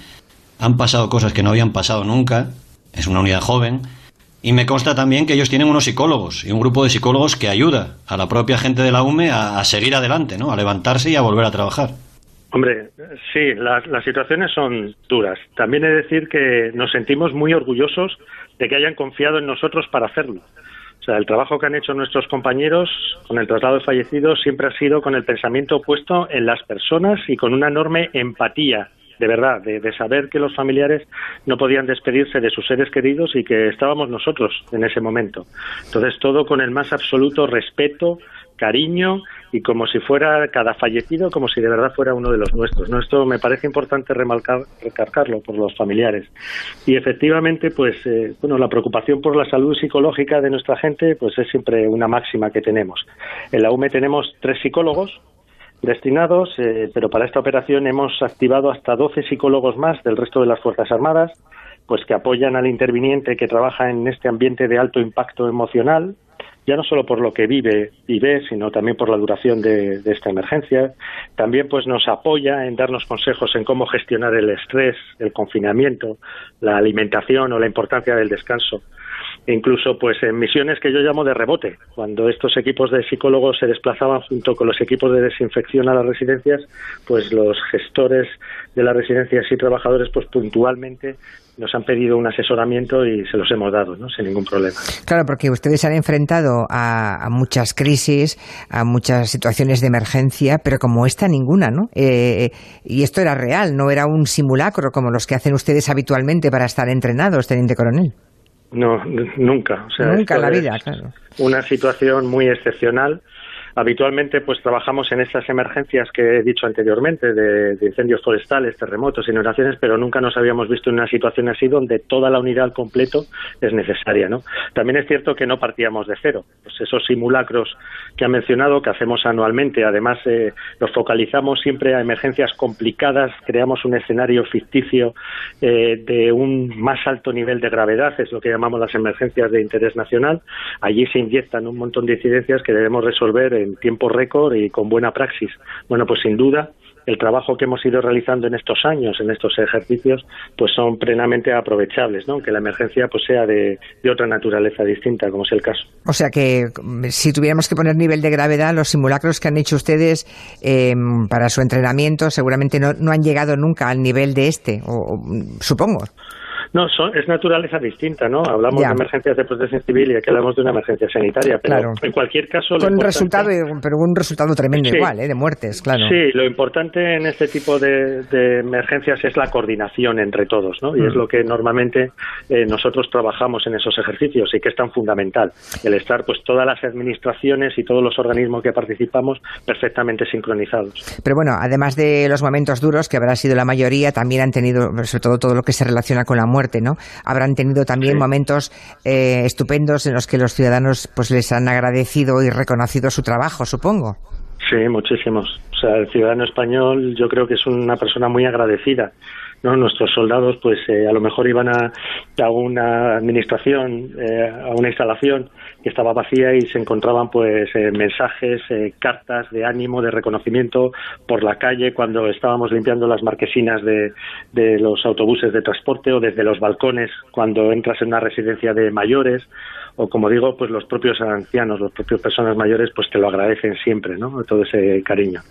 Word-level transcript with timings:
han 0.59 0.77
pasado 0.77 1.09
cosas 1.09 1.33
que 1.33 1.43
no 1.43 1.49
habían 1.49 1.71
pasado 1.71 2.03
nunca. 2.03 2.49
Es 2.97 3.07
una 3.07 3.19
unidad 3.19 3.41
joven. 3.41 3.81
Y 4.41 4.53
me 4.53 4.65
consta 4.65 4.95
también 4.95 5.25
que 5.25 5.33
ellos 5.33 5.49
tienen 5.49 5.67
unos 5.67 5.85
psicólogos 5.85 6.45
y 6.45 6.51
un 6.51 6.59
grupo 6.59 6.83
de 6.83 6.89
psicólogos 6.89 7.35
que 7.35 7.47
ayuda 7.47 7.97
a 8.07 8.17
la 8.17 8.27
propia 8.27 8.57
gente 8.57 8.81
de 8.81 8.91
la 8.91 9.03
UME 9.03 9.29
a, 9.31 9.63
seguir 9.63 9.95
adelante, 9.95 10.37
¿no? 10.37 10.51
A 10.51 10.55
levantarse 10.55 11.09
y 11.09 11.15
a 11.15 11.21
volver 11.21 11.45
a 11.45 11.51
trabajar. 11.51 11.89
Hombre, 12.51 12.89
sí, 13.33 13.53
las 13.55 14.03
situaciones 14.05 14.51
son 14.53 14.95
duras. 15.09 15.37
También 15.55 15.83
he 15.83 15.89
de 15.89 15.95
decir 16.03 16.29
que 16.29 16.71
nos 16.73 16.91
sentimos 16.91 17.33
muy 17.33 17.53
orgullosos 17.53 18.17
de 18.57 18.69
que 18.69 18.75
hayan 18.75 18.95
confiado 18.95 19.39
en 19.39 19.47
nosotros 19.47 19.85
para 19.91 20.05
hacerlo. 20.05 20.41
O 21.01 21.03
sea, 21.03 21.17
el 21.17 21.25
trabajo 21.25 21.59
que 21.59 21.65
han 21.65 21.75
hecho 21.75 21.93
nuestros 21.93 22.27
compañeros 22.27 22.89
con 23.27 23.37
el 23.37 23.47
traslado 23.47 23.79
de 23.79 23.83
fallecidos 23.83 24.41
siempre 24.41 24.67
ha 24.67 24.77
sido 24.77 25.01
con 25.01 25.15
el 25.15 25.23
pensamiento 25.23 25.81
puesto 25.81 26.29
en 26.29 26.45
las 26.45 26.61
personas 26.63 27.19
y 27.27 27.35
con 27.35 27.53
una 27.53 27.67
enorme 27.67 28.09
empatía 28.13 28.89
de 29.19 29.27
verdad, 29.27 29.61
de, 29.61 29.93
saber 29.93 30.29
que 30.29 30.39
los 30.39 30.55
familiares 30.55 31.07
no 31.45 31.57
podían 31.57 31.85
despedirse 31.85 32.39
de 32.39 32.49
sus 32.49 32.65
seres 32.67 32.91
queridos 32.91 33.35
y 33.35 33.43
que 33.43 33.69
estábamos 33.69 34.09
nosotros 34.09 34.63
en 34.71 34.83
ese 34.83 35.01
momento. 35.01 35.45
Entonces, 35.85 36.19
todo 36.19 36.45
con 36.45 36.61
el 36.61 36.71
más 36.71 36.93
absoluto 36.93 37.47
respeto, 37.47 38.19
cariño 38.57 39.23
y 39.51 39.61
como 39.61 39.87
si 39.87 39.99
fuera 39.99 40.47
cada 40.49 40.73
fallecido, 40.73 41.31
como 41.31 41.47
si 41.47 41.61
de 41.61 41.69
verdad 41.69 41.93
fuera 41.93 42.13
uno 42.13 42.31
de 42.31 42.37
los 42.37 42.53
nuestros. 42.53 42.89
¿no? 42.89 42.99
Esto 42.99 43.25
me 43.25 43.39
parece 43.39 43.67
importante 43.67 44.13
remarcar, 44.13 44.61
recargarlo 44.83 45.39
por 45.39 45.55
los 45.55 45.75
familiares. 45.75 46.27
Y 46.85 46.95
efectivamente, 46.95 47.71
pues, 47.71 47.95
eh, 48.05 48.33
bueno, 48.41 48.57
la 48.57 48.67
preocupación 48.67 49.21
por 49.21 49.35
la 49.35 49.49
salud 49.49 49.75
psicológica 49.75 50.41
de 50.41 50.49
nuestra 50.49 50.75
gente, 50.75 51.15
pues 51.15 51.37
es 51.37 51.47
siempre 51.49 51.87
una 51.87 52.07
máxima 52.07 52.49
que 52.49 52.61
tenemos. 52.61 53.05
En 53.51 53.61
la 53.61 53.71
UME 53.71 53.89
tenemos 53.89 54.35
tres 54.41 54.59
psicólogos, 54.61 55.21
destinados, 55.81 56.49
eh, 56.57 56.89
pero 56.93 57.09
para 57.09 57.25
esta 57.25 57.39
operación 57.39 57.87
hemos 57.87 58.21
activado 58.21 58.71
hasta 58.71 58.95
12 58.95 59.23
psicólogos 59.23 59.77
más 59.77 60.01
del 60.03 60.17
resto 60.17 60.41
de 60.41 60.47
las 60.47 60.59
Fuerzas 60.59 60.91
Armadas, 60.91 61.31
pues 61.85 62.03
que 62.05 62.13
apoyan 62.13 62.55
al 62.55 62.67
interviniente 62.67 63.37
que 63.37 63.47
trabaja 63.47 63.89
en 63.89 64.07
este 64.07 64.27
ambiente 64.27 64.67
de 64.67 64.77
alto 64.77 64.99
impacto 64.99 65.47
emocional, 65.47 66.15
ya 66.65 66.75
no 66.75 66.83
solo 66.83 67.05
por 67.05 67.21
lo 67.21 67.31
que 67.31 67.47
vive 67.47 67.91
y 68.07 68.19
ve, 68.19 68.41
sino 68.49 68.71
también 68.71 68.97
por 68.97 69.07
la 69.07 69.15
duración 69.15 69.61
de, 69.61 69.99
de, 70.01 70.11
esta 70.11 70.29
emergencia. 70.29 70.93
También 71.35 71.69
pues 71.69 71.87
nos 71.87 72.09
apoya 72.09 72.65
en 72.65 72.75
darnos 72.75 73.05
consejos 73.05 73.55
en 73.55 73.63
cómo 73.63 73.85
gestionar 73.85 74.35
el 74.35 74.49
estrés, 74.49 74.97
el 75.19 75.31
confinamiento, 75.31 76.17
la 76.59 76.75
alimentación 76.75 77.53
o 77.53 77.59
la 77.59 77.67
importancia 77.67 78.15
del 78.15 78.27
descanso 78.27 78.81
incluso 79.47 79.97
pues 79.97 80.17
en 80.23 80.37
misiones 80.37 80.79
que 80.79 80.91
yo 80.91 80.99
llamo 80.99 81.23
de 81.23 81.33
rebote, 81.33 81.77
cuando 81.95 82.29
estos 82.29 82.55
equipos 82.57 82.91
de 82.91 83.03
psicólogos 83.03 83.57
se 83.59 83.67
desplazaban 83.67 84.21
junto 84.21 84.55
con 84.55 84.67
los 84.67 84.79
equipos 84.81 85.11
de 85.13 85.21
desinfección 85.21 85.87
a 85.89 85.93
las 85.93 86.05
residencias, 86.05 86.61
pues 87.07 87.31
los 87.31 87.57
gestores 87.71 88.27
de 88.75 88.83
las 88.83 88.95
residencias 88.95 89.45
y 89.49 89.57
trabajadores 89.57 90.09
pues 90.13 90.27
puntualmente 90.27 91.15
nos 91.57 91.73
han 91.73 91.83
pedido 91.83 92.17
un 92.17 92.27
asesoramiento 92.27 93.03
y 93.03 93.25
se 93.25 93.37
los 93.37 93.49
hemos 93.51 93.71
dado, 93.73 93.95
¿no? 93.95 94.09
sin 94.09 94.25
ningún 94.25 94.45
problema. 94.45 94.75
Claro, 95.05 95.23
porque 95.25 95.49
ustedes 95.49 95.83
han 95.85 95.93
enfrentado 95.93 96.67
a, 96.69 97.27
muchas 97.31 97.73
crisis, 97.73 98.37
a 98.69 98.83
muchas 98.83 99.31
situaciones 99.31 99.81
de 99.81 99.87
emergencia, 99.87 100.57
pero 100.63 100.77
como 100.77 101.07
esta 101.07 101.27
ninguna, 101.27 101.69
¿no? 101.71 101.89
Eh, 101.95 102.51
y 102.83 103.01
esto 103.01 103.21
era 103.21 103.33
real, 103.33 103.75
no 103.75 103.89
era 103.89 104.05
un 104.05 104.27
simulacro 104.27 104.91
como 104.91 105.09
los 105.09 105.25
que 105.25 105.33
hacen 105.33 105.53
ustedes 105.53 105.89
habitualmente 105.89 106.51
para 106.51 106.65
estar 106.65 106.89
entrenados, 106.89 107.47
teniente 107.47 107.75
coronel. 107.75 108.13
No, 108.71 109.03
nunca. 109.37 109.85
O 109.87 109.91
sea, 109.91 110.07
nunca 110.07 110.35
en 110.35 110.41
la 110.41 110.49
vida, 110.49 110.79
claro. 110.83 111.13
Una 111.37 111.61
situación 111.61 112.27
muy 112.27 112.47
excepcional 112.49 113.21
Habitualmente, 113.77 114.41
pues 114.41 114.59
trabajamos 114.63 115.11
en 115.11 115.21
estas 115.21 115.47
emergencias 115.49 116.09
que 116.11 116.39
he 116.39 116.41
dicho 116.41 116.65
anteriormente, 116.65 117.31
de, 117.31 117.77
incendios 117.85 118.23
forestales, 118.23 118.75
terremotos, 118.75 119.29
inundaciones, 119.29 119.77
pero 119.79 119.99
nunca 119.99 120.19
nos 120.19 120.35
habíamos 120.35 120.67
visto 120.67 120.89
en 120.89 120.95
una 120.95 121.05
situación 121.07 121.47
así 121.49 121.67
donde 121.67 121.99
toda 121.99 122.31
la 122.31 122.39
unidad 122.39 122.63
al 122.63 122.73
completo 122.73 123.25
es 123.61 123.71
necesaria, 123.73 124.29
¿no? 124.29 124.41
También 124.73 124.97
es 124.97 125.07
cierto 125.07 125.35
que 125.35 125.45
no 125.45 125.59
partíamos 125.59 126.07
de 126.07 126.15
cero. 126.19 126.43
Pues 126.63 126.73
esos 126.81 127.05
simulacros 127.05 127.77
que 128.15 128.25
ha 128.25 128.27
mencionado, 128.27 128.81
que 128.81 128.89
hacemos 128.89 129.23
anualmente, 129.27 129.85
además 129.85 130.17
eh, 130.25 130.53
los 130.79 130.91
focalizamos 130.91 131.61
siempre 131.61 131.93
a 131.93 132.01
emergencias 132.01 132.53
complicadas, 132.57 133.31
creamos 133.45 133.85
un 133.85 133.93
escenario 133.93 134.43
ficticio 134.45 135.13
eh, 135.61 136.01
de 136.03 136.31
un 136.31 136.75
más 136.81 137.05
alto 137.05 137.31
nivel 137.31 137.59
de 137.59 137.69
gravedad, 137.69 138.19
es 138.19 138.31
lo 138.31 138.41
que 138.41 138.49
llamamos 138.49 138.79
las 138.79 138.95
emergencias 138.95 139.51
de 139.51 139.61
interés 139.61 139.95
nacional. 139.95 140.41
Allí 140.81 141.05
se 141.13 141.19
inyectan 141.19 141.67
un 141.67 141.77
montón 141.77 142.07
de 142.07 142.13
incidencias 142.13 142.63
que 142.63 142.73
debemos 142.73 143.05
resolver 143.05 143.66
tiempo 143.75 144.09
récord 144.09 144.55
y 144.55 144.69
con 144.69 144.89
buena 144.89 145.11
praxis. 145.11 145.51
Bueno, 145.87 146.05
pues 146.05 146.21
sin 146.21 146.37
duda 146.37 146.71
el 147.07 147.17
trabajo 147.17 147.55
que 147.55 147.63
hemos 147.63 147.83
ido 147.85 148.01
realizando 148.01 148.47
en 148.47 148.53
estos 148.53 148.79
años, 148.83 149.17
en 149.21 149.31
estos 149.31 149.57
ejercicios, 149.57 150.25
pues 150.57 150.73
son 150.75 150.99
plenamente 150.99 151.53
aprovechables, 151.53 152.27
¿no? 152.27 152.33
Aunque 152.33 152.51
la 152.51 152.59
emergencia 152.59 153.07
pues 153.07 153.23
sea 153.25 153.45
de, 153.45 153.79
otra 154.11 154.27
naturaleza 154.27 154.83
distinta, 154.83 155.31
como 155.31 155.43
es 155.43 155.51
el 155.53 155.61
caso. 155.61 155.83
O 156.05 156.11
sea 156.11 156.29
que 156.29 156.65
si 157.09 157.31
tuviéramos 157.31 157.69
que 157.69 157.75
poner 157.75 157.95
nivel 157.95 158.21
de 158.21 158.29
gravedad, 158.29 158.73
los 158.73 158.89
simulacros 158.89 159.39
que 159.39 159.47
han 159.47 159.57
hecho 159.57 159.77
ustedes 159.77 160.25
em, 160.61 161.29
para 161.29 161.49
su 161.49 161.61
entrenamiento 161.61 162.29
seguramente 162.29 162.77
no, 162.79 162.91
no 162.93 163.11
han 163.11 163.23
llegado 163.23 163.55
nunca 163.55 163.89
al 163.89 164.01
nivel 164.01 164.33
de 164.33 164.49
este, 164.49 164.81
o, 164.85 165.17
supongo. 165.61 166.03
No, 166.73 166.85
es 166.87 167.27
naturaleza 167.27 167.77
distinta, 167.79 168.27
¿no? 168.27 168.43
Hablamos 168.43 168.81
de 168.81 168.87
emergencias 168.87 169.37
de 169.37 169.45
protección 169.45 169.81
civil 169.81 170.11
y 170.11 170.15
aquí 170.15 170.29
hablamos 170.29 170.55
de 170.55 170.61
una 170.61 170.71
emergencia 170.71 171.07
sanitaria, 171.09 171.59
pero 171.61 171.93
en 172.01 172.11
cualquier 172.11 172.47
caso... 172.47 172.77
Con 172.79 172.93
un 172.93 173.01
resultado, 173.01 173.49
pero 173.81 173.97
un 173.97 174.15
resultado 174.15 174.53
tremendo 174.55 174.89
igual, 174.89 175.19
¿eh? 175.19 175.27
De 175.27 175.35
muertes, 175.35 175.81
claro. 175.81 176.07
Sí, 176.09 176.31
lo 176.33 176.45
importante 176.45 177.15
en 177.15 177.25
este 177.25 177.47
tipo 177.47 177.79
de, 177.79 178.59
emergencias 178.59 179.23
es 179.23 179.35
la 179.37 179.49
coordinación 179.49 180.19
entre 180.19 180.45
todos, 180.45 180.77
¿no? 180.81 180.95
Y 180.95 181.05
es 181.05 181.13
mm. 181.13 181.17
lo 181.17 181.27
que 181.27 181.43
normalmente 181.43 182.11
eh, 182.49 182.65
nosotros 182.65 183.07
trabajamos 183.11 183.65
en 183.67 183.75
esos 183.75 183.97
ejercicios 183.97 184.49
y 184.53 184.59
que 184.59 184.69
es 184.69 184.75
tan 184.75 184.91
fundamental, 184.91 185.51
el 185.83 185.93
estar 185.93 186.23
pues 186.25 186.39
todas 186.45 186.65
las 186.65 186.83
administraciones 186.83 187.77
y 187.77 187.83
todos 187.83 188.03
los 188.03 188.17
organismos 188.19 188.61
que 188.63 188.71
participamos 188.71 189.39
perfectamente 189.65 190.25
sincronizados. 190.25 191.19
Pero 191.23 191.35
bueno, 191.35 191.53
además 191.59 191.95
de 191.95 192.27
los 192.29 192.41
momentos 192.41 192.81
duros, 192.81 193.09
que 193.09 193.17
habrá 193.17 193.35
sido 193.35 193.55
la 193.55 193.65
mayoría, 193.65 194.11
también 194.11 194.41
han 194.41 194.51
tenido, 194.51 194.91
sobre 195.03 195.21
todo 195.21 195.37
todo 195.37 195.55
lo 195.55 195.63
que 195.63 195.71
se 195.71 195.85
relaciona 195.85 196.23
con 196.25 196.37
la 196.37 196.45
muerte, 196.45 196.56
muerte, 196.57 196.81
¿no? 196.81 196.95
Habrán 197.23 197.53
tenido 197.53 197.85
también 197.85 198.17
momentos 198.17 198.71
eh, 199.05 199.43
estupendos 199.45 200.07
en 200.07 200.15
los 200.15 200.25
que 200.25 200.39
los 200.39 200.53
ciudadanos 200.53 201.07
pues 201.15 201.29
les 201.29 201.51
han 201.51 201.67
agradecido 201.67 202.41
y 202.41 202.49
reconocido 202.49 203.11
su 203.11 203.21
trabajo, 203.21 203.63
supongo. 203.63 204.17
Sí, 204.67 204.89
muchísimos. 204.89 205.45
O 205.71 205.79
sea, 205.79 205.97
el 205.97 206.09
ciudadano 206.09 206.43
español 206.43 207.13
yo 207.15 207.27
creo 207.29 207.45
que 207.45 207.53
es 207.53 207.67
una 207.67 207.95
persona 207.95 208.27
muy 208.27 208.45
agradecida. 208.45 209.11
¿No? 209.63 209.75
Nuestros 209.75 210.11
soldados, 210.13 210.57
pues 210.61 210.77
eh, 210.87 211.07
a 211.07 211.11
lo 211.11 211.21
mejor 211.21 211.47
iban 211.47 211.69
a, 211.69 211.91
a 212.41 212.49
una 212.49 213.17
administración, 213.17 214.11
eh, 214.19 214.49
a 214.49 214.73
una 214.75 214.89
instalación 214.89 215.49
que 215.83 215.89
estaba 215.89 216.13
vacía 216.13 216.53
y 216.53 216.61
se 216.61 216.79
encontraban 216.79 217.29
pues 217.29 217.69
eh, 217.75 217.91
mensajes, 217.91 218.61
eh, 218.69 218.93
cartas 218.99 219.49
de 219.51 219.65
ánimo, 219.65 220.01
de 220.01 220.11
reconocimiento 220.11 220.91
por 221.27 221.43
la 221.43 221.55
calle 221.55 221.93
cuando 221.93 222.27
estábamos 222.27 222.71
limpiando 222.71 223.07
las 223.07 223.23
marquesinas 223.23 223.83
de, 223.83 224.11
de 224.53 224.79
los 224.79 225.05
autobuses 225.05 225.53
de 225.53 225.61
transporte 225.61 226.11
o 226.11 226.19
desde 226.19 226.43
los 226.43 226.59
balcones 226.59 227.09
cuando 227.31 227.71
entras 227.71 228.01
en 228.01 228.09
una 228.09 228.19
residencia 228.19 228.73
de 228.73 228.91
mayores 228.91 229.43
o 229.97 230.07
como 230.07 230.29
digo, 230.29 230.55
pues 230.55 230.69
los 230.69 230.85
propios 230.85 231.19
ancianos, 231.21 231.79
los 231.79 231.91
propios 231.91 232.21
personas 232.21 232.55
mayores, 232.55 232.91
pues 232.95 233.09
te 233.11 233.17
lo 233.17 233.29
agradecen 233.29 233.73
siempre, 233.83 234.15
¿no? 234.15 234.43
Todo 234.43 234.61
ese 234.61 235.01
cariño. 235.03 235.41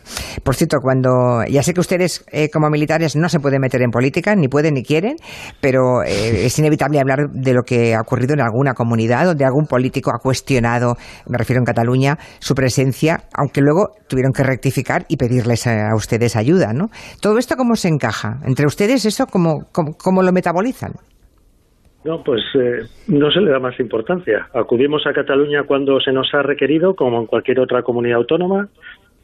Por 0.44 0.54
cierto, 0.54 0.78
cuando 0.80 1.42
ya 1.50 1.62
sé 1.64 1.75
que 1.75 1.80
ustedes 1.80 2.25
eh, 2.30 2.48
como 2.48 2.70
militares 2.70 3.16
no 3.16 3.28
se 3.28 3.40
pueden 3.40 3.60
meter 3.60 3.82
en 3.82 3.90
política, 3.96 4.36
ni 4.36 4.48
pueden 4.48 4.74
ni 4.74 4.82
quieren, 4.82 5.16
pero 5.60 6.02
eh, 6.04 6.44
es 6.44 6.58
inevitable 6.58 7.00
hablar 7.00 7.30
de 7.32 7.54
lo 7.54 7.62
que 7.62 7.94
ha 7.94 8.02
ocurrido 8.02 8.34
en 8.34 8.42
alguna 8.42 8.74
comunidad 8.74 9.24
donde 9.24 9.46
algún 9.46 9.64
político 9.64 10.10
ha 10.10 10.20
cuestionado, 10.22 10.96
me 11.26 11.38
refiero 11.38 11.60
en 11.60 11.64
Cataluña, 11.64 12.16
su 12.38 12.54
presencia, 12.54 13.24
aunque 13.32 13.62
luego 13.62 13.96
tuvieron 14.06 14.32
que 14.32 14.42
rectificar 14.42 15.06
y 15.08 15.16
pedirles 15.16 15.66
a, 15.66 15.94
ustedes 15.96 16.36
ayuda, 16.36 16.74
¿no? 16.74 16.88
Todo 17.22 17.38
esto 17.38 17.56
cómo 17.56 17.74
se 17.74 17.88
encaja 17.88 18.40
entre 18.44 18.66
ustedes, 18.66 19.06
eso 19.06 19.24
cómo, 19.26 19.64
cómo 19.72 20.22
lo 20.22 20.32
metabolizan. 20.32 20.92
No, 22.04 22.22
pues 22.22 22.42
eh, 22.54 22.86
no 23.08 23.30
se 23.32 23.40
le 23.40 23.50
da 23.50 23.58
más 23.58 23.80
importancia. 23.80 24.46
Acudimos 24.54 25.04
a 25.06 25.12
Cataluña 25.12 25.64
cuando 25.66 25.98
se 26.00 26.12
nos 26.12 26.32
ha 26.34 26.42
requerido, 26.42 26.94
como 26.94 27.18
en 27.18 27.26
cualquier 27.26 27.58
otra 27.58 27.82
comunidad 27.82 28.18
autónoma. 28.18 28.68